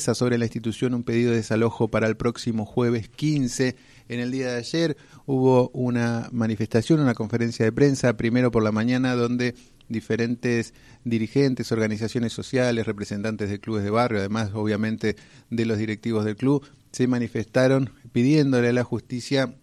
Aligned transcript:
sobre 0.00 0.38
la 0.38 0.46
institución 0.46 0.94
un 0.94 1.02
pedido 1.02 1.32
de 1.32 1.36
desalojo 1.36 1.88
para 1.88 2.06
el 2.06 2.16
próximo 2.16 2.64
jueves 2.64 3.10
15. 3.10 3.76
En 4.08 4.20
el 4.20 4.32
día 4.32 4.50
de 4.50 4.56
ayer 4.56 4.96
hubo 5.26 5.68
una 5.74 6.30
manifestación, 6.32 7.00
una 7.00 7.12
conferencia 7.12 7.66
de 7.66 7.72
prensa, 7.72 8.16
primero 8.16 8.50
por 8.50 8.62
la 8.62 8.72
mañana, 8.72 9.14
donde 9.14 9.54
diferentes 9.90 10.72
dirigentes, 11.04 11.72
organizaciones 11.72 12.32
sociales, 12.32 12.86
representantes 12.86 13.50
de 13.50 13.60
clubes 13.60 13.84
de 13.84 13.90
barrio, 13.90 14.20
además 14.20 14.52
obviamente 14.54 15.16
de 15.50 15.66
los 15.66 15.76
directivos 15.76 16.24
del 16.24 16.36
club, 16.36 16.64
se 16.90 17.06
manifestaron 17.06 17.90
pidiéndole 18.12 18.70
a 18.70 18.72
la 18.72 18.84
justicia 18.84 19.54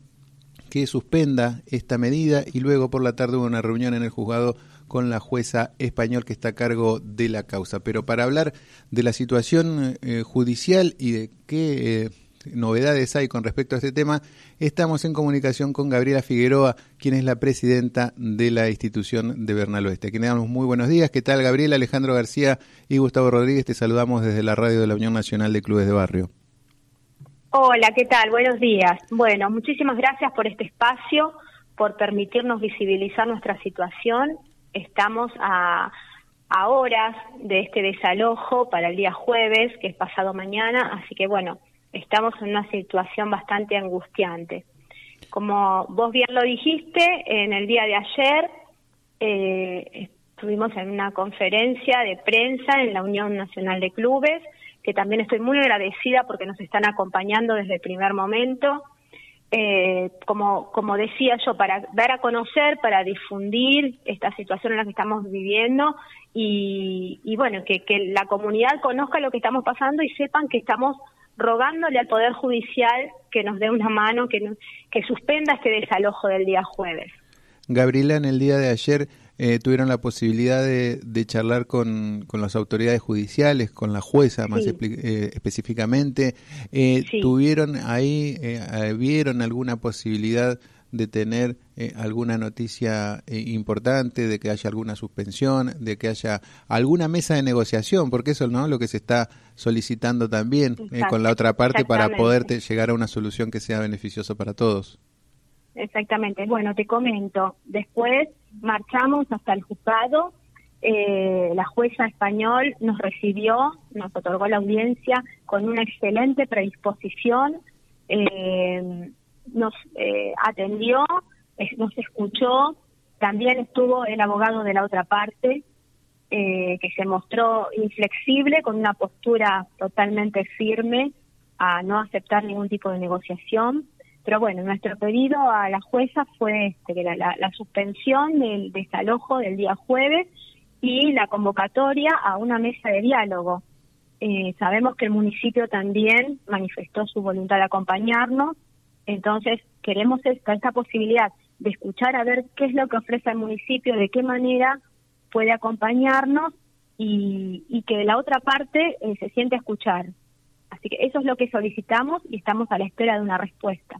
que 0.70 0.86
suspenda 0.86 1.64
esta 1.66 1.98
medida 1.98 2.43
y 2.46 2.59
luego 2.59 2.91
por 2.91 3.02
la 3.02 3.16
tarde 3.16 3.38
hubo 3.38 3.46
una 3.46 3.64
reunión 3.64 3.96
en 3.96 4.04
el 4.04 4.11
juzgado 4.11 4.55
con 4.90 5.10
la 5.10 5.21
jueza 5.21 5.71
español 5.80 6.26
que 6.26 6.34
está 6.34 6.50
a 6.50 6.56
cargo 6.56 7.00
de 7.00 7.30
la 7.30 7.44
causa. 7.44 7.80
Pero 7.80 8.06
para 8.06 8.26
hablar 8.26 8.52
de 8.92 9.04
la 9.04 9.14
situación 9.14 9.98
eh, 10.02 10.24
judicial 10.24 10.96
y 11.00 11.12
de 11.12 11.32
qué 11.48 12.04
eh, 12.04 12.10
novedades 12.54 13.16
hay 13.16 13.30
con 13.30 13.46
respecto 13.46 13.75
a 13.75 13.78
este 13.78 13.94
tema, 13.94 14.21
estamos 14.60 15.06
en 15.06 15.14
comunicación 15.14 15.71
con 15.71 15.89
Gabriela 15.89 16.21
Figueroa, 16.21 16.75
quien 16.97 17.14
es 17.14 17.24
la 17.24 17.38
presidenta 17.38 18.14
de 18.18 18.52
la 18.52 18.70
institución 18.70 19.46
de 19.46 19.54
Bernal 19.54 19.86
Oeste. 19.86 20.11
Que 20.11 20.20
damos 20.20 20.50
muy 20.50 20.66
buenos 20.66 20.89
días. 20.89 21.10
¿Qué 21.11 21.21
tal, 21.21 21.42
Gabriela? 21.42 21.75
Alejandro 21.75 22.14
García 22.14 22.60
y 22.89 22.97
Gustavo 22.97 23.32
Rodríguez, 23.32 23.64
te 23.64 23.74
saludamos 23.74 24.24
desde 24.25 24.44
la 24.44 24.56
radio 24.56 24.82
de 24.82 24.88
la 24.88 24.96
Unión 24.96 25.14
Nacional 25.14 25.54
de 25.54 25.61
Clubes 25.61 25.86
de 25.86 25.94
Barrio. 25.94 26.30
Hola, 27.52 27.92
¿qué 27.96 28.06
tal? 28.06 28.30
Buenos 28.30 28.60
días. 28.60 29.00
Bueno, 29.10 29.50
muchísimas 29.50 29.97
gracias 29.97 30.32
por 30.33 30.46
este 30.46 30.66
espacio, 30.66 31.33
por 31.75 31.96
permitirnos 31.96 32.61
visibilizar 32.61 33.28
nuestra 33.28 33.58
situación 33.64 34.38
estamos 34.73 35.31
a, 35.39 35.91
horas 36.67 37.16
de 37.39 37.59
este 37.59 37.81
desalojo 37.81 38.69
para 38.69 38.89
el 38.89 38.95
día 38.95 39.11
jueves, 39.11 39.77
que 39.80 39.88
es 39.88 39.95
pasado 39.95 40.33
mañana, 40.33 41.00
así 41.00 41.14
que 41.14 41.27
bueno, 41.27 41.59
estamos 41.94 42.33
en 42.41 42.50
una 42.50 42.67
situación 42.72 43.30
bastante 43.30 43.77
angustiante. 43.77 44.66
Como 45.29 45.85
vos 45.89 46.11
bien 46.11 46.27
lo 46.29 46.41
dijiste, 46.41 47.23
en 47.27 47.53
el 47.53 47.67
día 47.67 47.83
de 47.83 47.95
ayer 47.95 48.49
eh, 49.19 50.09
estuvimos 50.31 50.75
en 50.75 50.89
una 50.89 51.11
conferencia 51.11 51.99
de 51.99 52.17
prensa 52.17 52.81
en 52.81 52.94
la 52.94 53.03
Unión 53.03 53.38
Nacional 53.38 53.79
de 53.79 53.91
Clubes, 53.91 54.41
que 54.81 54.94
también 54.94 55.22
estoy 55.22 55.39
muy 55.39 55.59
agradecida 55.59 56.23
porque 56.25 56.47
nos 56.47 56.59
están 56.59 56.88
acompañando 56.88 57.53
desde 57.53 57.75
el 57.75 57.81
primer 57.81 58.13
momento 58.13 58.81
eh, 59.52 60.11
como, 60.25 60.72
como 60.72 60.95
decía 60.95 61.38
yo, 61.44 61.58
para 61.58 61.83
dar 61.94 62.11
a 62.11 62.19
conocer, 62.19 62.78
para 62.81 63.03
difundir 63.03 64.00
esta 64.06 64.36
situación 64.36 64.73
en 64.73 64.78
la 64.78 64.83
que 64.83 64.91
estamos 64.91 65.30
viviendo 65.30 65.95
y, 66.33 67.19
y 67.23 67.36
bueno, 67.36 67.64
que, 67.66 67.83
la 68.14 68.25
comunidad 68.25 68.80
conozca 68.81 69.19
lo 69.19 69.31
que 69.31 69.38
estamos 69.38 69.64
pasando 69.64 70.03
y 70.03 70.09
sepan 70.09 70.47
que 70.47 70.59
estamos 70.59 70.97
rogándole 71.36 71.97
al 71.97 72.08
Poder 72.08 72.33
Judicial 72.33 73.09
que 73.31 73.44
nos 73.44 73.59
dé 73.59 73.72
una 73.72 73.89
mano, 73.89 74.28
que, 74.28 74.53
que 74.91 75.02
suspenda 75.03 75.53
este 75.53 75.69
desalojo 75.69 76.28
del 76.28 76.45
día 76.45 76.63
jueves. 76.63 77.11
Gabriela, 77.67 78.17
en 78.17 78.25
el 78.25 78.39
día 78.39 78.58
de 78.58 78.69
ayer 78.69 79.08
eh, 79.41 79.57
tuvieron 79.59 79.87
la 79.87 80.01
posibilidad 80.01 80.61
de, 80.61 81.25
charlar 81.25 81.65
con, 81.65 82.25
con, 82.27 82.41
las 82.41 82.57
autoridades 82.57 82.99
judiciales, 82.99 83.71
con 83.71 83.93
la 83.93 84.01
jueza 84.01 84.49
más 84.49 84.67
eh, 84.67 85.31
específicamente. 85.33 86.35
Eh, 86.73 87.05
¿Tuvieron 87.21 87.77
ahí, 87.77 88.37
vieron 88.97 89.41
alguna 89.41 89.77
posibilidad 89.77 90.59
de 90.91 91.07
tener 91.07 91.55
alguna 91.95 92.37
noticia 92.37 93.23
importante, 93.27 94.27
de 94.27 94.39
que 94.39 94.49
haya 94.49 94.69
alguna 94.69 94.97
suspensión, 94.97 95.73
de 95.79 95.97
que 95.97 96.09
haya 96.09 96.41
alguna 96.67 97.07
mesa 97.07 97.35
de 97.35 97.43
negociación? 97.43 98.09
Porque 98.09 98.31
eso 98.31 98.43
es 98.43 98.51
¿no? 98.51 98.67
lo 98.67 98.77
que 98.77 98.89
se 98.89 98.97
está 98.97 99.29
solicitando 99.55 100.27
también 100.29 100.75
con 101.09 101.23
la 101.23 101.31
otra 101.31 101.55
parte 101.55 101.85
para 101.85 102.09
poder 102.09 102.45
llegar 102.45 102.89
a 102.89 102.93
una 102.93 103.07
solución 103.07 103.51
que 103.51 103.61
sea 103.61 103.79
beneficiosa 103.79 104.35
para 104.35 104.53
todos. 104.53 104.99
Exactamente. 105.75 106.45
Bueno, 106.45 106.75
te 106.75 106.85
comento. 106.85 107.55
Después 107.63 108.27
marchamos 108.62 109.28
hasta 109.31 109.53
el 109.53 109.62
juzgado. 109.62 110.34
Eh, 110.81 111.52
la 111.56 111.66
jueza 111.66 112.06
español 112.06 112.74
nos 112.80 112.97
recibió, 113.00 113.74
nos 113.92 114.16
otorgó 114.16 114.47
la 114.47 114.58
audiencia 114.58 115.24
con 115.46 115.68
una 115.68 115.84
excelente 115.84 116.47
predisposición. 116.47 117.58
Eh, 118.08 119.12
nos 119.53 119.74
eh, 119.96 120.34
atendió, 120.46 121.06
nos 121.78 121.97
escuchó. 121.97 122.75
También 123.20 123.59
estuvo 123.59 124.06
el 124.06 124.22
abogado 124.22 124.64
de 124.64 124.74
la 124.74 124.86
otra 124.86 125.03
parte, 125.03 125.64
que 126.30 126.91
se 126.96 127.06
mostró 127.06 127.70
inflexible, 127.76 128.62
con 128.62 128.76
una 128.76 128.94
postura 128.94 129.66
totalmente 129.80 130.46
firme 130.58 131.12
a 131.58 131.81
no 131.81 132.00
aceptar 132.00 132.44
ningún 132.44 132.70
tipo 132.70 132.91
de 132.91 133.00
negociación. 133.00 133.86
Pero 134.29 134.41
bueno, 134.41 134.62
nuestro 134.62 134.95
pedido 134.95 135.40
a 135.50 135.69
la 135.69 135.81
jueza 135.81 136.23
fue 136.38 136.67
este, 136.67 137.03
la, 137.03 137.51
suspensión 137.57 138.38
del 138.38 138.72
desalojo 138.72 139.40
del 139.40 139.57
día 139.57 139.73
jueves 139.73 140.28
y 140.81 141.13
la 141.13 141.25
convocatoria 141.25 142.12
a 142.23 142.38
una 142.38 142.59
mesa 142.59 142.90
de 142.90 143.01
diálogo. 143.01 143.63
Eh, 144.19 144.53
sabemos 144.59 144.95
que 144.97 145.06
el 145.06 145.12
municipio 145.12 145.67
también 145.67 146.40
manifestó 146.47 147.07
su 147.07 147.23
voluntad 147.23 147.56
de 147.56 147.63
acompañarnos, 147.63 148.56
entonces 149.07 149.62
queremos 149.81 150.23
esta, 150.23 150.53
esta 150.53 150.73
posibilidad 150.73 151.34
de 151.57 151.72
escuchar 151.72 152.16
a 152.16 152.23
ver 152.23 152.46
qué 152.56 152.66
es 152.66 152.73
lo 152.75 152.88
que 152.88 152.97
ofrece 152.97 153.31
el 153.31 153.38
municipio, 153.38 153.96
de 153.96 154.09
qué 154.09 154.22
manera 154.22 154.79
puede 155.31 155.51
acompañarnos 155.51 156.53
y, 157.00 157.63
y 157.67 157.81
que 157.81 158.03
la 158.03 158.19
otra 158.19 158.40
parte 158.41 158.96
eh, 159.01 159.16
se 159.19 159.29
siente 159.29 159.56
a 159.56 159.57
escuchar. 159.57 160.06
Así 160.69 160.88
que 160.88 160.97
eso 161.00 161.17
es 161.17 161.25
lo 161.25 161.35
que 161.35 161.50
solicitamos 161.50 162.22
y 162.29 162.38
estamos 162.38 162.72
a 162.72 162.78
la 162.78 162.85
espera 162.85 163.16
de 163.16 163.22
una 163.22 163.40
respuesta. 163.40 164.00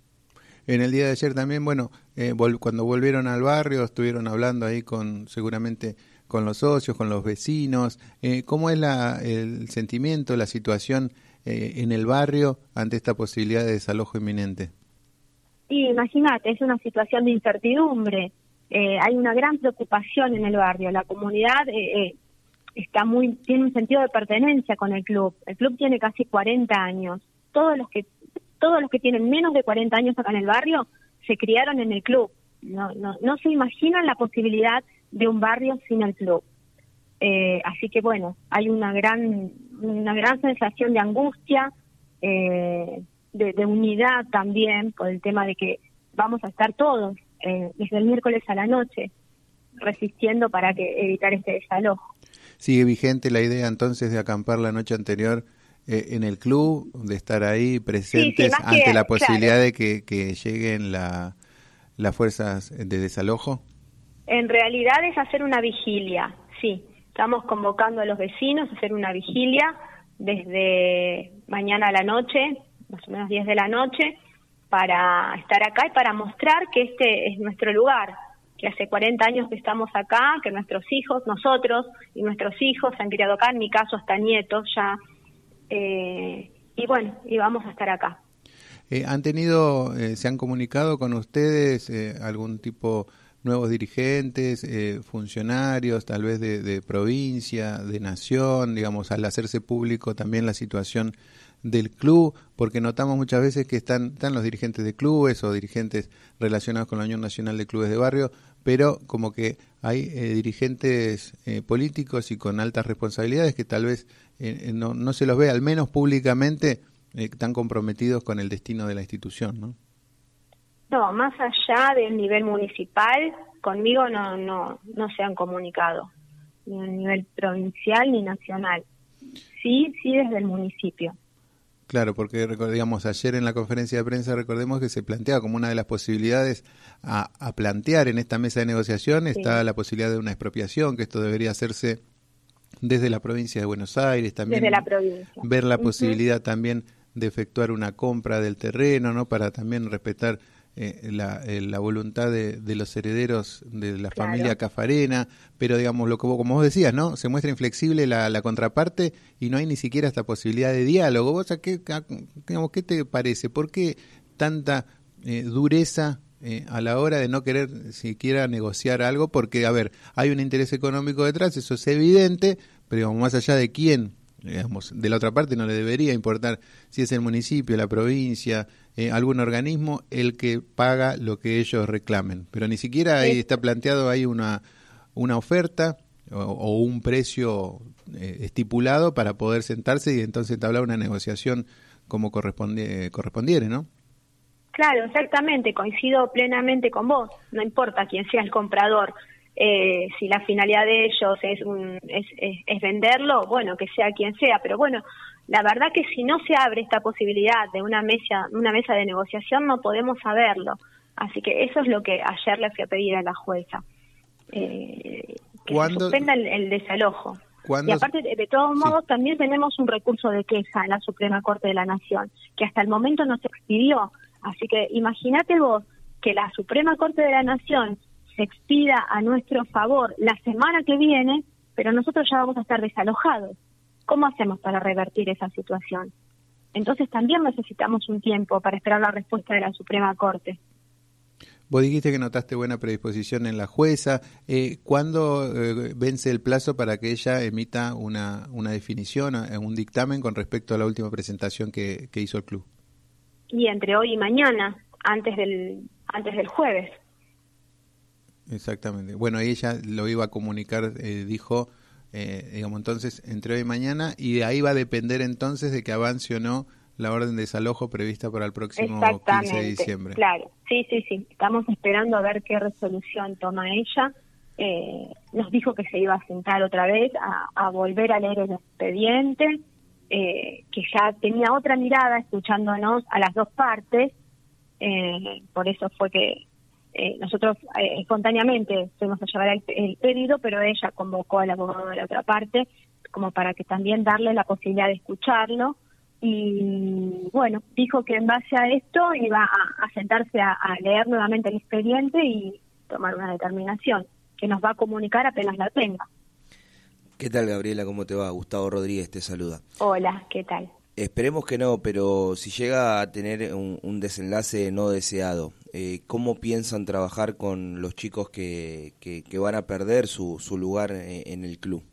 En 0.69 0.81
el 0.81 0.91
día 0.91 1.06
de 1.06 1.12
ayer 1.13 1.34
también, 1.34 1.66
bueno, 1.66 1.90
eh, 2.16 2.35
cuando 2.59 2.85
volvieron 2.85 3.25
al 3.25 3.41
barrio, 3.41 3.84
estuvieron 3.84 4.28
hablando 4.28 4.68
ahí 4.68 4.84
con, 4.84 5.28
seguramente, 5.28 5.96
con 6.28 6.46
los 6.46 6.57
socios, 6.57 6.96
con 6.96 7.09
los 7.09 7.24
vecinos. 7.24 8.00
Eh, 8.22 8.44
¿Cómo 8.44 8.69
es 8.69 8.78
la, 8.78 9.18
el 9.19 9.68
sentimiento, 9.69 10.38
la 10.38 10.46
situación 10.46 11.12
eh, 11.44 11.74
en 11.78 11.91
el 11.91 12.06
barrio 12.06 12.59
ante 12.75 12.97
esta 12.97 13.16
posibilidad 13.16 13.66
de 13.66 13.72
desalojo 13.72 14.19
inminente? 14.19 14.69
Sí, 15.69 15.88
imagínate, 15.88 16.52
es 16.52 16.62
una 16.62 16.78
situación 16.78 17.25
de 17.25 17.31
incertidumbre. 17.31 18.31
hay 18.69 19.16
una 19.16 19.34
gran 19.34 19.58
preocupación 19.58 20.35
en 20.35 20.46
el 20.46 20.56
barrio. 20.56 20.91
La 20.91 21.03
comunidad 21.03 21.66
está 22.75 23.06
muy 23.06 23.38
tiene 23.38 23.63
un 23.63 23.74
sentido 23.74 24.02
de 24.02 24.09
pertenencia 24.09 24.75
con 24.75 24.94
el 24.94 25.03
club. 25.03 25.34
El 25.47 25.58
club 25.58 25.78
tiene 25.78 25.97
casi 25.97 26.25
40 26.25 26.75
años. 26.79 27.22
Todos 27.52 27.75
los 27.75 27.90
que 27.90 28.06
todos 28.59 28.81
los 28.81 28.90
que 28.90 29.00
tienen 29.00 29.30
menos 29.30 29.53
de 29.53 29.64
40 29.64 29.96
años 29.96 30.18
acá 30.18 30.31
en 30.31 30.38
el 30.38 30.46
barrio 30.46 30.88
se 31.25 31.38
criaron 31.38 31.80
en 31.80 31.92
el 31.92 32.03
club. 32.03 32.31
No, 32.62 32.94
no, 32.94 33.16
no 33.22 33.38
se 33.38 33.50
imaginan 33.50 34.06
la 34.06 34.16
posibilidad 34.16 34.84
de 35.12 35.28
un 35.28 35.40
barrio 35.40 35.80
sin 35.88 36.03
el 36.03 36.16
club. 36.16 36.44
Eh, 37.20 37.62
así 37.66 37.90
que 37.90 38.02
bueno, 38.02 38.38
hay 38.50 38.70
una 38.70 38.94
gran, 38.94 39.52
una 39.81 40.14
gran 40.14 40.40
sensación 40.42 40.94
de 40.94 41.00
angustia, 41.00 41.74
eh, 42.22 43.02
de, 43.34 43.66
unidad 43.66 44.25
también 44.31 44.91
por 44.91 45.09
el 45.09 45.22
tema 45.22 45.46
de 45.46 45.56
que 45.56 45.80
vamos 46.14 46.44
a 46.44 46.47
estar 46.47 46.74
todos 46.74 47.18
eh, 47.46 47.72
desde 47.76 47.97
el 47.97 48.06
miércoles 48.06 48.44
a 48.47 48.56
la 48.56 48.68
noche 48.68 49.12
resistiendo 49.76 50.50
para 50.50 50.74
que 50.74 51.06
evitar 51.06 51.34
este 51.34 51.53
desalojo. 51.53 52.16
Sigue 52.58 52.84
vigente 52.84 53.31
la 53.31 53.41
idea 53.41 53.68
entonces 53.68 54.12
de 54.12 54.20
acampar 54.20 54.59
la 54.59 54.72
noche 54.72 54.96
anterior 54.96 55.46
eh, 55.91 56.16
en 56.16 56.23
el 56.23 56.38
club, 56.38 56.91
de 56.94 57.16
estar 57.16 57.44
ahí 57.44 57.79
presentes 57.79 58.53
ante 58.63 58.94
la 58.94 59.05
posibilidad 59.05 59.59
de 59.59 59.72
que, 59.72 60.33
lleguen 60.35 60.91
la, 60.91 61.35
las 61.97 62.16
fuerzas 62.16 62.69
de 62.69 63.00
desalojo? 63.00 63.63
En 64.28 64.47
realidad 64.47 65.03
es 65.03 65.17
hacer 65.17 65.41
una 65.41 65.61
vigilia, 65.61 66.35
sí. 66.61 66.83
Estamos 67.07 67.44
convocando 67.45 68.01
a 68.01 68.05
los 68.05 68.19
vecinos 68.19 68.69
a 68.69 68.75
hacer 68.75 68.94
una 68.94 69.11
vigilia 69.11 69.75
desde 70.19 71.31
mañana 71.47 71.88
a 71.88 71.91
la 71.91 72.03
noche, 72.03 72.58
más 72.90 73.08
o 73.08 73.11
menos 73.11 73.28
10 73.28 73.47
de 73.47 73.55
la 73.55 73.67
noche, 73.67 74.19
para 74.69 75.34
estar 75.40 75.67
acá 75.67 75.87
y 75.87 75.90
para 75.90 76.14
mostrar 76.14 76.69
que 76.72 76.84
este 76.84 77.29
es 77.29 77.40
nuestro 77.40 77.73
lugar, 77.73 78.16
que 78.59 78.67
hace 78.67 78.87
40 78.87 79.25
años 79.25 79.49
que 79.49 79.55
estamos 79.55 79.90
acá, 79.96 80.35
que 80.43 80.52
nuestros 80.52 80.84
hijos, 80.91 81.23
nosotros 81.25 81.87
y 82.14 82.22
nuestros 82.22 82.53
hijos 82.59 82.93
se 82.96 83.02
han 83.02 83.09
criado 83.09 83.34
acá, 83.34 83.49
en 83.49 83.58
mi 83.58 83.72
caso 83.72 83.96
hasta 83.96 84.17
nietos 84.17 84.72
ya 84.75 84.99
eh, 85.69 86.51
y 86.75 86.87
bueno, 86.87 87.16
y 87.25 87.37
vamos 87.37 87.66
a 87.66 87.71
estar 87.71 87.89
acá. 87.89 88.21
Eh, 88.89 89.05
¿Han 89.05 89.21
tenido, 89.21 89.95
eh, 89.95 90.16
se 90.16 90.27
han 90.27 90.37
comunicado 90.37 90.97
con 90.97 91.13
ustedes 91.13 91.91
algún 92.21 92.59
tipo, 92.59 93.07
nuevos 93.43 93.69
dirigentes, 93.69 94.66
funcionarios, 95.05 96.05
tal 96.05 96.23
vez 96.23 96.39
de, 96.39 96.81
provincia, 96.81 97.77
de 97.77 97.99
nación, 97.99 98.75
digamos, 98.75 99.11
al 99.11 99.23
hacerse 99.25 99.61
público 99.61 100.16
también 100.16 100.45
la 100.45 100.53
situación 100.53 101.16
del 101.64 101.91
club, 101.91 102.34
porque 102.56 102.82
notamos 102.82 103.17
muchas 103.17 103.41
veces 103.41 103.67
que 103.67 103.76
están, 103.76 104.14
están 104.14 104.34
los 104.34 104.44
dirigentes 104.44 104.85
de 104.85 104.96
clubes 104.96 105.44
o 105.44 105.52
dirigentes 105.52 106.09
relacionados 106.40 106.88
con 106.88 107.00
la 107.00 107.06
Unión 107.06 107.22
Nacional 107.22 107.58
de 107.58 107.67
Clubes 107.67 107.90
de 107.90 107.97
Barrio, 107.97 108.32
pero 108.64 109.00
como 109.08 109.32
que 109.32 109.58
hay 109.82 110.03
dirigentes 110.03 111.34
políticos 111.67 112.32
y 112.32 112.38
con 112.38 112.59
altas 112.59 112.85
responsabilidades 112.85 113.56
que 113.56 113.66
tal 113.66 113.85
vez 113.85 114.08
no, 114.73 114.94
no 114.94 115.14
se 115.14 115.26
los 115.26 115.38
ve, 115.38 115.50
al 115.50 115.61
menos 115.61 115.90
públicamente, 115.90 116.82
tan 117.38 117.53
comprometidos 117.53 118.23
con 118.23 118.40
el 118.40 118.50
destino 118.50 118.85
de 118.88 118.96
la 118.96 119.02
institución, 119.02 119.59
¿no? 119.59 119.76
No, 120.90 121.14
más 121.14 121.34
allá 121.40 121.94
del 121.96 122.17
nivel 122.17 122.44
municipal, 122.44 123.32
conmigo 123.62 124.09
no, 124.09 124.38
no, 124.38 124.79
no 124.96 125.09
se 125.09 125.22
han 125.22 125.35
comunicado, 125.35 126.09
ni 126.66 126.82
a 126.82 126.88
nivel 126.88 127.26
provincial 127.35 128.12
ni 128.12 128.23
nacional. 128.23 128.84
Sí, 129.62 129.94
sí 130.02 130.17
desde 130.17 130.40
el 130.40 130.46
municipio. 130.46 131.16
Claro, 131.90 132.14
porque 132.14 132.46
digamos, 132.46 133.08
ayer 133.08 133.34
en 133.34 133.46
la 133.46 133.53
conferencia 133.53 133.97
de 133.97 134.03
prensa 134.03 134.36
recordemos 134.36 134.80
que 134.80 134.90
se 134.90 135.02
planteaba 135.02 135.41
como 135.41 135.56
una 135.56 135.70
de 135.70 135.76
las 135.76 135.86
posibilidades 135.86 136.64
a, 137.02 137.32
plantear 137.56 138.08
en 138.08 138.20
esta 138.20 138.38
mesa 138.38 138.59
de 138.59 138.68
negociación 138.68 139.26
está 139.26 139.64
la 139.64 139.74
posibilidad 139.74 140.12
de 140.12 140.20
una 140.20 140.30
expropiación, 140.30 140.96
que 140.96 141.02
esto 141.02 141.20
debería 141.20 141.50
hacerse 141.50 142.03
desde 142.80 143.09
la 143.09 143.22
provincia 143.22 143.59
de 143.59 143.66
Buenos 143.66 143.97
Aires, 143.97 144.36
también 144.36 144.62
desde 144.62 144.70
la 144.70 144.84
provincia. 144.84 145.28
ver 145.41 145.64
la 145.64 145.80
posibilidad 145.80 146.44
también 146.44 146.86
de 147.16 147.26
efectuar 147.26 147.72
una 147.72 147.94
compra 147.94 148.40
del 148.40 148.56
terreno, 148.56 149.12
¿no? 149.12 149.28
Para 149.28 149.50
también 149.50 149.90
respetar 149.90 150.38
eh, 150.81 151.09
la, 151.11 151.43
eh, 151.43 151.59
la, 151.59 151.79
voluntad 151.79 152.31
de, 152.31 152.61
los 152.73 152.96
herederos 152.96 153.66
de 153.70 153.97
la 153.97 154.11
familia 154.11 154.55
Cafarena, 154.55 155.28
pero 155.58 155.76
digamos, 155.76 156.08
lo 156.08 156.17
que 156.17 156.22
como 156.22 156.53
vos 156.53 156.64
decías, 156.64 156.93
¿no? 156.93 157.17
Se 157.17 157.28
muestra 157.28 157.52
inflexible 157.52 158.08
la, 158.08 158.29
la 158.29 158.41
contraparte 158.41 159.11
y 159.41 159.49
no 159.49 159.58
hay 159.58 159.66
ni 159.66 159.76
siquiera 159.76 160.08
esta 160.08 160.23
posibilidad 160.23 160.72
de 160.72 160.85
diálogo. 160.85 161.34
¿Vos 161.34 161.52
a 161.52 161.58
qué, 161.58 161.81
digamos, 162.47 162.72
qué 162.72 162.81
te 162.81 163.03
parece? 163.03 163.49
¿Por 163.49 163.72
qué 163.72 163.97
tanta 164.37 164.85
eh, 165.26 165.43
dureza 165.43 166.22
a 166.70 166.79
la 166.79 166.97
hora 166.97 167.17
de 167.17 167.28
no 167.28 167.43
querer 167.43 167.91
siquiera 167.91 168.47
negociar 168.47 169.02
algo? 169.02 169.28
Porque, 169.28 169.66
a 169.66 169.72
ver, 169.72 169.91
hay 170.16 170.29
un 170.29 170.40
interés 170.40 170.72
económico 170.72 171.26
detrás, 171.26 171.58
eso 171.58 171.73
es 171.73 171.85
evidente, 171.87 172.58
pero 172.87 172.99
digamos, 172.99 173.20
más 173.20 173.34
allá 173.34 173.55
de 173.55 173.70
quién 173.73 174.14
digamos, 174.41 174.91
de 174.96 175.09
la 175.09 175.18
otra 175.18 175.32
parte 175.32 175.56
no 175.56 175.66
le 175.66 175.74
debería 175.74 176.14
importar 176.14 176.59
si 176.90 177.02
es 177.02 177.12
el 177.12 177.22
municipio, 177.22 177.76
la 177.78 177.88
provincia, 177.88 178.68
eh, 178.96 179.12
algún 179.12 179.40
organismo 179.40 180.03
el 180.09 180.38
que 180.38 180.62
paga 180.62 181.18
lo 181.18 181.40
que 181.40 181.59
ellos 181.59 181.88
reclamen. 181.88 182.47
Pero 182.52 182.68
ni 182.68 182.78
siquiera 182.78 183.20
ahí 183.20 183.40
está 183.40 183.58
planteado 183.58 184.09
ahí 184.09 184.26
una, 184.26 184.62
una 185.14 185.38
oferta 185.38 185.97
o, 186.32 186.80
un 186.80 187.02
precio 187.02 187.80
eh, 188.16 188.38
estipulado 188.41 189.14
para 189.14 189.34
poder 189.34 189.64
sentarse 189.64 190.16
y 190.16 190.22
entonces 190.22 190.56
entablar 190.56 190.84
una 190.84 190.97
negociación 190.97 191.66
como 192.08 192.32
corresponde, 192.32 193.09
correspondiere, 193.12 193.68
¿no? 193.68 193.86
Claro, 194.72 195.06
exactamente, 195.06 195.74
coincido 195.74 196.32
plenamente 196.32 196.90
con 196.90 197.08
vos, 197.08 197.30
no 197.52 197.62
importa 197.62 198.06
quién 198.06 198.26
sea 198.30 198.41
el 198.41 198.50
comprador, 198.50 199.14
eh, 199.61 200.08
si 200.17 200.29
la 200.29 200.40
finalidad 200.46 200.85
de 200.85 201.03
ellos 201.08 201.38
es, 201.41 201.59
es, 202.66 202.82
venderlo, 202.82 203.46
bueno, 203.46 203.76
que 203.76 203.88
sea 203.94 204.11
quien 204.14 204.34
sea, 204.35 204.61
pero 204.64 204.78
bueno, 204.78 205.03
la 205.47 205.61
verdad 205.61 205.91
que 205.94 206.06
si 206.16 206.23
no 206.23 206.40
se 206.47 206.56
abre 206.58 206.79
esta 206.79 207.02
posibilidad 207.02 207.70
de 207.73 207.82
una 207.82 208.02
mesa, 208.02 208.47
una 208.53 208.72
mesa 208.72 208.94
de 208.94 209.06
negociación 209.06 209.67
no 209.67 209.82
podemos 209.82 210.17
saberlo. 210.23 210.76
Así 211.17 211.41
que 211.41 211.66
eso 211.66 211.82
es 211.82 211.88
lo 211.88 212.02
que 212.02 212.22
ayer 212.23 212.59
le 212.59 212.72
fui 212.72 212.85
a 212.85 212.88
pedir 212.88 213.17
a 213.17 213.22
la 213.22 213.34
jueza. 213.34 213.84
Eh, 214.53 215.35
que 215.66 215.76
se 215.76 215.94
suspenda 215.94 216.35
el, 216.35 216.70
desalojo. 216.70 217.38
Y 217.85 217.91
aparte, 217.91 218.22
de, 218.22 218.47
todos 218.47 218.78
modos, 218.78 219.05
también 219.08 219.38
tenemos 219.38 219.78
un 219.78 219.88
recurso 219.88 220.29
de 220.29 220.46
queja 220.46 220.85
en 220.85 220.91
la 220.91 221.00
Suprema 221.02 221.41
Corte 221.41 221.67
de 221.67 221.73
la 221.73 221.85
Nación, 221.85 222.32
que 222.55 222.64
hasta 222.64 222.82
el 222.82 222.88
momento 222.88 223.26
no 223.26 223.35
se 223.38 223.50
expidió. 223.50 224.14
Así 224.41 224.67
que 224.70 224.88
imagínate 224.91 225.59
vos 225.59 225.84
que 226.22 226.34
la 226.34 226.50
Suprema 226.55 226.96
Corte 226.96 227.22
de 227.22 227.32
la 227.32 227.44
Nación 227.44 227.97
se 228.40 228.44
expida 228.44 229.06
a 229.09 229.22
nuestro 229.22 229.66
favor 229.66 230.16
la 230.18 230.34
semana 230.46 230.82
que 230.86 230.96
viene, 230.97 231.44
pero 231.76 231.91
nosotros 231.91 232.26
ya 232.32 232.38
vamos 232.38 232.56
a 232.56 232.62
estar 232.62 232.80
desalojados. 232.80 233.58
¿Cómo 234.06 234.28
hacemos 234.28 234.62
para 234.62 234.80
revertir 234.80 235.30
esa 235.30 235.50
situación? 235.50 236.14
Entonces 236.74 237.09
también 237.09 237.44
necesitamos 237.44 238.08
un 238.08 238.22
tiempo 238.22 238.62
para 238.62 238.78
esperar 238.78 239.02
la 239.02 239.12
respuesta 239.12 239.56
de 239.56 239.59
la 239.59 239.74
Suprema 239.74 240.16
Corte. 240.16 240.58
Vos 241.68 241.82
dijiste 241.82 242.14
que 242.14 242.18
notaste 242.18 242.56
buena 242.56 242.78
predisposición 242.78 243.46
en 243.46 243.58
la 243.58 243.68
jueza. 243.68 244.22
Eh, 244.47 244.78
¿Cuándo 244.86 245.53
eh, 245.53 245.94
vence 245.97 246.32
el 246.32 246.41
plazo 246.41 246.78
para 246.78 246.97
que 246.97 247.12
ella 247.12 247.44
emita 247.44 247.94
una, 247.94 248.47
una 248.53 248.72
definición, 248.72 249.36
eh, 249.36 249.58
un 249.58 249.76
dictamen 249.76 250.22
con 250.22 250.34
respecto 250.34 250.76
a 250.76 250.78
la 250.78 250.86
última 250.86 251.12
presentación 251.12 251.72
que, 251.72 252.08
que 252.09 252.22
hizo 252.22 252.38
el 252.38 252.46
club? 252.46 252.66
Y 253.50 253.68
entre 253.68 253.97
hoy 253.97 254.14
y 254.14 254.18
mañana, 254.18 254.78
antes 255.03 255.36
del, 255.36 255.90
antes 256.08 256.38
del 256.38 256.48
jueves. 256.48 256.89
Exactamente. 258.51 259.15
Bueno, 259.15 259.39
ella 259.39 259.75
lo 259.86 260.07
iba 260.07 260.25
a 260.25 260.27
comunicar, 260.29 260.93
eh, 261.00 261.25
dijo, 261.25 261.69
eh, 262.13 262.50
digamos, 262.53 262.79
entonces 262.79 263.22
entre 263.27 263.55
hoy 263.55 263.62
y 263.62 263.65
mañana, 263.65 264.13
y 264.17 264.36
de 264.36 264.46
ahí 264.46 264.62
va 264.62 264.72
a 264.72 264.74
depender 264.74 265.22
entonces 265.22 265.72
de 265.72 265.84
que 265.84 265.91
avance 265.91 266.36
o 266.36 266.39
no 266.39 266.65
la 266.98 267.12
orden 267.13 267.36
de 267.36 267.43
desalojo 267.43 267.89
prevista 267.89 268.29
para 268.29 268.46
el 268.46 268.51
próximo 268.51 269.01
15 269.25 269.55
de 269.55 269.63
diciembre. 269.63 270.13
Claro, 270.15 270.51
sí, 270.67 270.86
sí, 270.89 271.05
sí. 271.07 271.27
Estamos 271.29 271.67
esperando 271.69 272.17
a 272.17 272.22
ver 272.22 272.43
qué 272.43 272.60
resolución 272.60 273.36
toma 273.38 273.69
ella. 273.69 274.13
Eh, 274.57 275.07
nos 275.31 275.50
dijo 275.51 275.74
que 275.74 275.84
se 275.84 276.00
iba 276.00 276.15
a 276.15 276.27
sentar 276.27 276.62
otra 276.62 276.88
vez 276.88 277.13
a, 277.55 277.69
volver 277.69 278.12
a 278.12 278.19
leer 278.19 278.39
el 278.39 278.51
expediente, 278.51 279.45
que 280.10 280.84
ya 280.93 281.13
tenía 281.22 281.53
otra 281.53 281.77
mirada 281.77 282.17
escuchándonos 282.17 283.05
a 283.12 283.19
las 283.19 283.34
dos 283.34 283.48
partes. 283.51 284.12
por 285.53 285.69
eso 285.69 285.89
fue 285.98 286.10
que 286.10 286.49
eh, 286.94 287.18
nosotros 287.20 287.58
eh, 287.80 288.00
espontáneamente 288.00 288.89
fuimos 288.98 289.22
a 289.22 289.25
llevar 289.25 289.62
el, 289.68 289.98
pedido, 289.98 290.39
pero 290.39 290.62
ella 290.62 290.91
convocó 290.94 291.39
al 291.39 291.51
abogado 291.51 291.88
de 291.88 291.98
la 291.98 292.06
otra 292.06 292.24
parte 292.24 292.68
como 293.12 293.32
para 293.32 293.53
que 293.53 293.63
también 293.63 294.03
darle 294.03 294.34
la 294.34 294.44
posibilidad 294.44 294.88
de 294.88 294.94
escucharlo 294.94 295.75
y 296.22 297.30
bueno, 297.32 297.63
dijo 297.75 298.03
que 298.03 298.15
en 298.15 298.27
base 298.27 298.56
a 298.56 298.68
esto 298.70 299.13
iba 299.15 299.44
a, 299.44 299.94
sentarse 299.94 300.39
a, 300.41 300.58
leer 300.82 301.08
nuevamente 301.08 301.50
el 301.50 301.58
expediente 301.58 302.20
y 302.24 302.60
tomar 302.88 303.15
una 303.15 303.32
determinación 303.32 304.06
que 304.38 304.48
nos 304.48 304.62
va 304.63 304.72
a 304.72 304.75
comunicar 304.75 305.25
apenas 305.25 305.58
la 305.58 305.70
tenga. 305.70 306.08
¿Qué 307.18 307.30
tal 307.30 307.48
Gabriela? 307.48 307.86
¿Cómo 307.86 308.06
te 308.06 308.15
va? 308.15 308.30
Gustavo 308.30 308.70
Rodríguez 308.70 309.10
te 309.10 309.22
saluda. 309.22 309.62
Hola, 309.80 310.25
¿qué 310.30 310.44
tal? 310.44 310.70
Esperemos 310.96 311.46
que 311.46 311.58
no, 311.58 311.82
pero 311.82 312.36
si 312.36 312.50
llega 312.50 313.00
a 313.00 313.12
tener 313.12 313.53
un, 313.53 314.00
desenlace 314.01 314.72
no 314.72 314.89
deseado, 314.89 315.53
eh, 315.74 316.01
¿cómo 316.07 316.36
piensan 316.36 316.86
trabajar 316.86 317.38
con 317.38 317.81
los 317.81 317.95
chicos 317.95 318.29
que, 318.29 318.93
que, 319.00 319.38
van 319.38 319.55
a 319.55 319.67
perder 319.67 320.07
su, 320.07 320.39
su 320.39 320.57
lugar 320.57 320.91
en 320.91 321.43
el 321.43 321.60
club? 321.60 321.83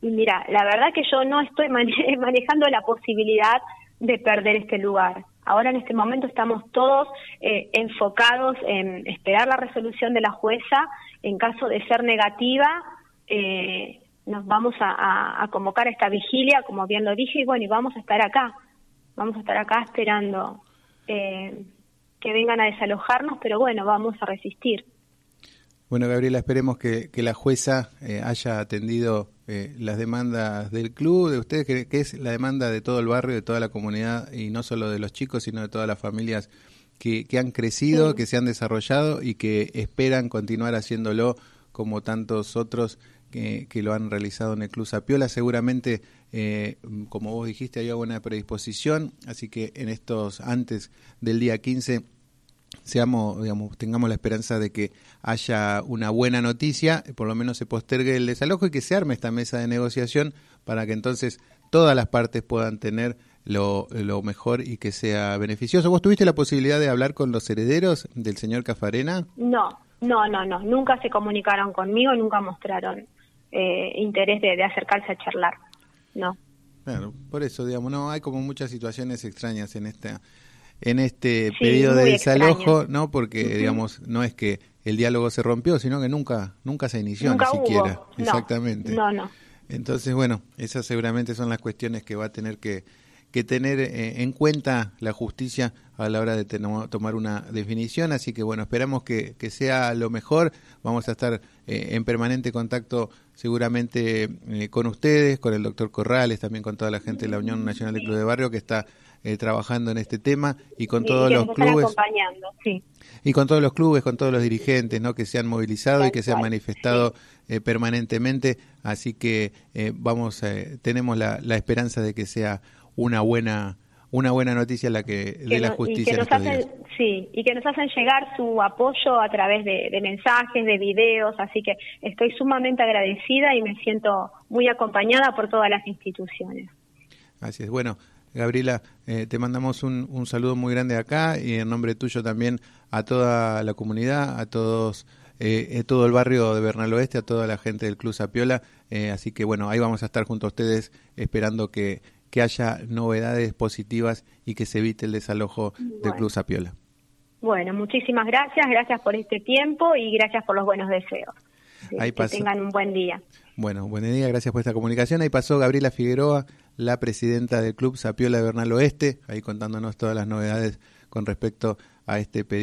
Mira, 0.00 0.44
la 0.48 0.64
verdad 0.64 0.92
que 0.94 1.02
yo 1.10 1.24
no 1.24 1.40
estoy 1.40 1.68
manejando 2.18 2.68
la 2.68 2.82
posibilidad 2.82 3.60
de 4.00 4.18
perder 4.18 4.56
este 4.56 4.78
lugar. 4.78 5.24
Ahora 5.46 5.70
en 5.70 5.76
este 5.76 5.94
momento 5.94 6.26
estamos 6.26 6.70
todos 6.72 7.08
eh, 7.40 7.68
enfocados 7.72 8.56
en 8.66 9.06
esperar 9.06 9.46
la 9.46 9.56
resolución 9.56 10.14
de 10.14 10.20
la 10.20 10.30
jueza. 10.30 10.88
En 11.22 11.38
caso 11.38 11.68
de 11.68 11.86
ser 11.86 12.02
negativa, 12.02 12.82
eh, 13.26 14.00
nos 14.26 14.46
vamos 14.46 14.74
a, 14.80 15.46
convocar 15.50 15.86
a 15.86 15.90
esta 15.90 16.08
vigilia, 16.08 16.62
como 16.66 16.86
bien 16.86 17.04
lo 17.04 17.14
dije, 17.14 17.40
y 17.40 17.44
bueno, 17.44 17.64
y 17.64 17.68
vamos 17.68 17.94
a 17.96 18.00
estar 18.00 18.24
acá, 18.24 18.54
vamos 19.16 19.36
a 19.36 19.40
estar 19.40 19.56
acá 19.56 19.82
esperando 19.84 20.62
eh, 21.06 21.62
que 22.24 22.32
vengan 22.32 22.58
a 22.58 22.64
desalojarnos, 22.64 23.38
pero 23.42 23.58
bueno, 23.58 23.84
vamos 23.84 24.16
a 24.22 24.24
resistir. 24.24 24.86
Bueno, 25.90 26.08
Gabriela, 26.08 26.38
esperemos 26.38 26.78
que, 26.78 27.10
la 27.16 27.34
jueza 27.34 27.90
eh, 28.00 28.22
haya 28.24 28.60
atendido 28.60 29.30
eh, 29.46 29.76
las 29.78 29.98
demandas 29.98 30.70
del 30.70 30.92
club, 30.92 31.30
de 31.30 31.38
ustedes, 31.38 31.66
que, 31.66 32.00
es 32.00 32.14
la 32.14 32.30
demanda 32.30 32.70
de 32.70 32.80
todo 32.80 32.98
el 33.00 33.08
barrio, 33.08 33.34
de 33.34 33.42
toda 33.42 33.60
la 33.60 33.68
comunidad, 33.68 34.32
y 34.32 34.48
no 34.48 34.62
solo 34.62 34.88
de 34.88 34.98
los 34.98 35.12
chicos, 35.12 35.42
sino 35.42 35.60
de 35.60 35.68
todas 35.68 35.86
las 35.86 35.98
familias 35.98 36.48
que, 36.98 37.26
han 37.38 37.50
crecido, 37.50 38.14
que 38.14 38.24
se 38.24 38.38
han 38.38 38.46
desarrollado 38.46 39.22
y 39.22 39.34
que 39.34 39.70
esperan 39.74 40.30
continuar 40.30 40.74
haciéndolo 40.74 41.36
como 41.72 42.00
tantos 42.00 42.56
otros 42.56 42.98
que, 43.30 43.68
lo 43.82 43.92
han 43.92 44.10
realizado 44.10 44.54
en 44.54 44.62
el 44.62 44.70
Club 44.70 44.86
Sapiola. 44.86 45.28
Seguramente, 45.28 46.00
eh, 46.32 46.78
como 47.10 47.32
vos 47.32 47.46
dijiste, 47.46 47.80
hay 47.80 47.92
buena 47.92 48.20
predisposición, 48.20 49.12
así 49.26 49.50
que 49.50 49.72
en 49.74 49.90
estos, 49.90 50.40
antes 50.40 50.90
del 51.20 51.38
día 51.38 51.58
15, 51.58 52.13
seamos, 52.82 53.42
digamos, 53.42 53.76
tengamos 53.78 54.08
la 54.08 54.14
esperanza 54.14 54.58
de 54.58 54.72
que 54.72 54.92
haya 55.22 55.82
una 55.86 56.10
buena 56.10 56.42
noticia, 56.42 57.04
por 57.16 57.26
lo 57.26 57.34
menos 57.34 57.58
se 57.58 57.66
postergue 57.66 58.16
el 58.16 58.26
desalojo 58.26 58.66
y 58.66 58.70
que 58.70 58.80
se 58.80 58.94
arme 58.94 59.14
esta 59.14 59.30
mesa 59.30 59.58
de 59.58 59.68
negociación 59.68 60.34
para 60.64 60.86
que 60.86 60.92
entonces 60.92 61.40
todas 61.70 61.96
las 61.96 62.08
partes 62.08 62.42
puedan 62.42 62.78
tener 62.78 63.16
lo, 63.44 63.88
lo 63.90 64.22
mejor 64.22 64.60
y 64.60 64.78
que 64.78 64.92
sea 64.92 65.36
beneficioso. 65.38 65.90
¿Vos 65.90 66.02
tuviste 66.02 66.24
la 66.24 66.34
posibilidad 66.34 66.80
de 66.80 66.88
hablar 66.88 67.14
con 67.14 67.32
los 67.32 67.48
herederos 67.50 68.08
del 68.14 68.36
señor 68.36 68.64
Cafarena? 68.64 69.26
No, 69.36 69.68
no, 70.00 70.26
no, 70.28 70.44
no. 70.44 70.60
Nunca 70.60 71.00
se 71.02 71.10
comunicaron 71.10 71.72
conmigo, 71.72 72.14
nunca 72.14 72.40
mostraron 72.40 73.06
eh, 73.52 73.92
interés 73.96 74.40
de, 74.40 74.62
acercarse 74.62 75.12
a 75.12 75.16
charlar, 75.16 75.54
¿no? 76.14 76.36
Claro, 76.84 77.14
por 77.30 77.42
eso, 77.42 77.64
digamos, 77.64 77.90
no 77.90 78.10
hay 78.10 78.20
como 78.20 78.40
muchas 78.40 78.70
situaciones 78.70 79.24
extrañas 79.24 79.74
en 79.76 79.86
esta 79.86 80.20
en 80.80 80.98
este 80.98 81.52
periodo 81.58 81.96
de 81.96 82.12
desalojo, 82.12 82.86
¿no? 82.88 83.10
Porque, 83.10 83.56
digamos, 83.56 84.00
no 84.06 84.22
es 84.22 84.34
que 84.34 84.60
el 84.84 84.96
diálogo 84.96 85.30
se 85.30 85.42
rompió, 85.42 85.78
sino 85.78 86.00
que 86.00 86.08
nunca 86.08 86.54
nunca 86.62 86.88
se 86.88 87.00
inició 87.00 87.34
ni 87.34 87.46
siquiera. 87.46 88.00
Exactamente. 88.18 88.92
No, 88.92 89.12
no. 89.12 89.30
Entonces, 89.68 90.14
bueno, 90.14 90.42
esas 90.58 90.84
seguramente 90.86 91.34
son 91.34 91.48
las 91.48 91.58
cuestiones 91.58 92.02
que 92.02 92.16
va 92.16 92.26
a 92.26 92.32
tener 92.32 92.58
que, 92.58 92.84
que 93.30 93.44
tener 93.44 93.80
eh, 93.80 94.22
en 94.22 94.32
cuenta 94.32 94.92
la 95.00 95.12
justicia 95.12 95.72
a 95.96 96.08
la 96.08 96.20
hora 96.20 96.36
de 96.36 96.44
tomar 96.44 97.14
una 97.14 97.40
definición. 97.40 98.12
Así 98.12 98.32
que 98.32 98.42
bueno, 98.42 98.64
esperamos 98.64 99.04
que, 99.04 99.36
que 99.38 99.50
sea 99.50 99.94
lo 99.94 100.10
mejor. 100.10 100.52
Vamos 100.82 101.08
a 101.08 101.12
estar 101.12 101.40
eh, 101.66 101.88
en 101.92 102.04
permanente 102.04 102.52
contacto 102.52 103.10
seguramente 103.34 104.28
eh, 104.48 104.68
con 104.68 104.86
ustedes, 104.86 105.38
con 105.38 105.54
el 105.54 105.62
doctor 105.62 105.90
Corrales, 105.90 106.40
también 106.40 106.62
con 106.62 106.76
toda 106.76 106.90
la 106.90 107.00
gente 107.00 107.24
de 107.24 107.30
la 107.30 107.38
Unión 107.38 107.64
Nacional 107.64 107.94
de 107.94 108.00
Club 108.00 108.16
de 108.16 108.24
Barrio 108.24 108.50
que 108.50 108.58
está 108.58 108.86
trabajando 109.38 109.90
en 109.90 109.98
este 109.98 110.18
tema 110.18 110.56
y 110.78 110.86
con 110.86 111.04
todos 111.04 111.30
los 111.30 111.46
clubes. 111.54 111.94
Y 113.24 113.32
con 113.32 113.46
todos 113.46 113.62
los 113.62 113.72
clubes, 113.72 114.02
con 114.02 114.16
todos 114.16 114.32
los 114.32 114.42
dirigentes 114.42 115.00
¿no? 115.00 115.14
que 115.14 115.24
se 115.26 115.38
han 115.38 115.46
movilizado 115.46 116.06
y 116.06 116.10
que 116.10 116.22
se 116.22 116.32
han 116.32 116.40
manifestado 116.40 117.14
permanentemente. 117.64 118.58
Así 118.82 119.14
que 119.14 119.52
vamos, 119.94 120.42
tenemos 120.82 121.16
la, 121.16 121.38
la 121.42 121.56
esperanza 121.56 122.02
de 122.02 122.14
que 122.14 122.26
sea 122.26 122.60
una 122.96 123.20
buena 123.20 123.78
una 124.14 124.30
buena 124.30 124.54
noticia 124.54 124.90
la 124.90 125.02
que, 125.02 125.32
de 125.44 125.58
la 125.58 125.70
justicia. 125.70 126.12
Y 126.12 126.14
que 126.14 126.20
nos 126.20 126.30
hacen, 126.30 126.70
sí, 126.96 127.28
y 127.32 127.42
que 127.42 127.52
nos 127.52 127.66
hacen 127.66 127.88
llegar 127.96 128.36
su 128.36 128.62
apoyo 128.62 129.20
a 129.20 129.28
través 129.28 129.64
de, 129.64 129.90
mensajes, 130.00 130.64
de 130.64 130.78
videos, 130.78 131.34
así 131.38 131.64
que 131.64 131.76
estoy 132.00 132.30
sumamente 132.38 132.80
agradecida 132.80 133.56
y 133.56 133.62
me 133.62 133.74
siento 133.82 134.30
muy 134.48 134.68
acompañada 134.68 135.34
por 135.34 135.48
todas 135.48 135.68
las 135.68 135.84
instituciones. 135.88 136.70
Así 137.40 137.64
es. 137.64 137.70
Bueno, 137.70 137.98
Gabriela, 138.34 138.82
eh, 139.06 139.26
te 139.26 139.38
mandamos 139.38 139.82
un, 139.82 140.06
un, 140.10 140.26
saludo 140.26 140.56
muy 140.56 140.74
grande 140.74 140.96
acá 140.96 141.38
y 141.38 141.54
en 141.54 141.68
nombre 141.68 141.94
tuyo 141.94 142.22
también 142.22 142.58
a 142.90 143.04
toda 143.04 143.62
la 143.62 143.74
comunidad, 143.74 144.40
a 144.40 144.46
todos, 144.46 145.06
eh, 145.40 145.82
todo 145.86 146.06
el 146.06 146.12
barrio 146.12 146.54
de 146.54 146.60
Bernal 146.60 146.92
Oeste, 146.92 147.18
a 147.18 147.22
toda 147.22 147.46
la 147.46 147.58
gente 147.58 147.86
del 147.86 147.96
Club 147.96 148.12
Sapiola. 148.12 148.62
Eh, 148.90 149.10
así 149.10 149.32
que 149.32 149.44
bueno, 149.44 149.70
ahí 149.70 149.78
vamos 149.78 150.02
a 150.02 150.06
estar 150.06 150.24
junto 150.24 150.46
a 150.46 150.48
ustedes 150.48 150.92
esperando 151.16 151.70
que 151.70 152.02
que 152.34 152.42
haya 152.42 152.80
novedades 152.88 153.54
positivas 153.54 154.24
y 154.44 154.56
que 154.56 154.66
se 154.66 154.80
evite 154.80 155.06
el 155.06 155.12
desalojo 155.12 155.72
del 155.78 156.14
Club 156.14 156.30
Sapiola. 156.30 156.74
Bueno, 157.40 157.72
muchísimas 157.74 158.26
gracias, 158.26 158.66
gracias 158.68 159.00
por 159.02 159.14
este 159.14 159.38
tiempo 159.38 159.94
y 159.94 160.16
gracias 160.18 160.44
por 160.44 160.56
los 160.56 160.64
buenos 160.64 160.88
deseos. 160.88 161.32
que 161.90 162.28
tengan 162.28 162.60
un 162.60 162.70
buen 162.70 162.92
día. 162.92 163.22
Bueno, 163.54 163.86
buen 163.86 164.02
día, 164.02 164.26
gracias 164.26 164.50
por 164.50 164.58
esta 164.58 164.72
comunicación. 164.72 165.22
Ahí 165.22 165.28
pasó 165.28 165.60
Gabriela 165.60 165.92
Figueroa, 165.92 166.44
la 166.76 167.00
presidenta 167.00 167.60
del 167.60 167.74
Club 167.74 167.96
Sapiola 167.96 168.40
Bernal 168.40 168.72
Oeste, 168.72 169.20
ahí 169.28 169.40
contándonos 169.40 169.96
todas 169.96 170.14
las 170.14 170.26
novedades 170.26 170.78
con 171.08 171.26
respecto 171.26 171.78
a 172.06 172.18
este 172.18 172.44
pedido. 172.44 172.62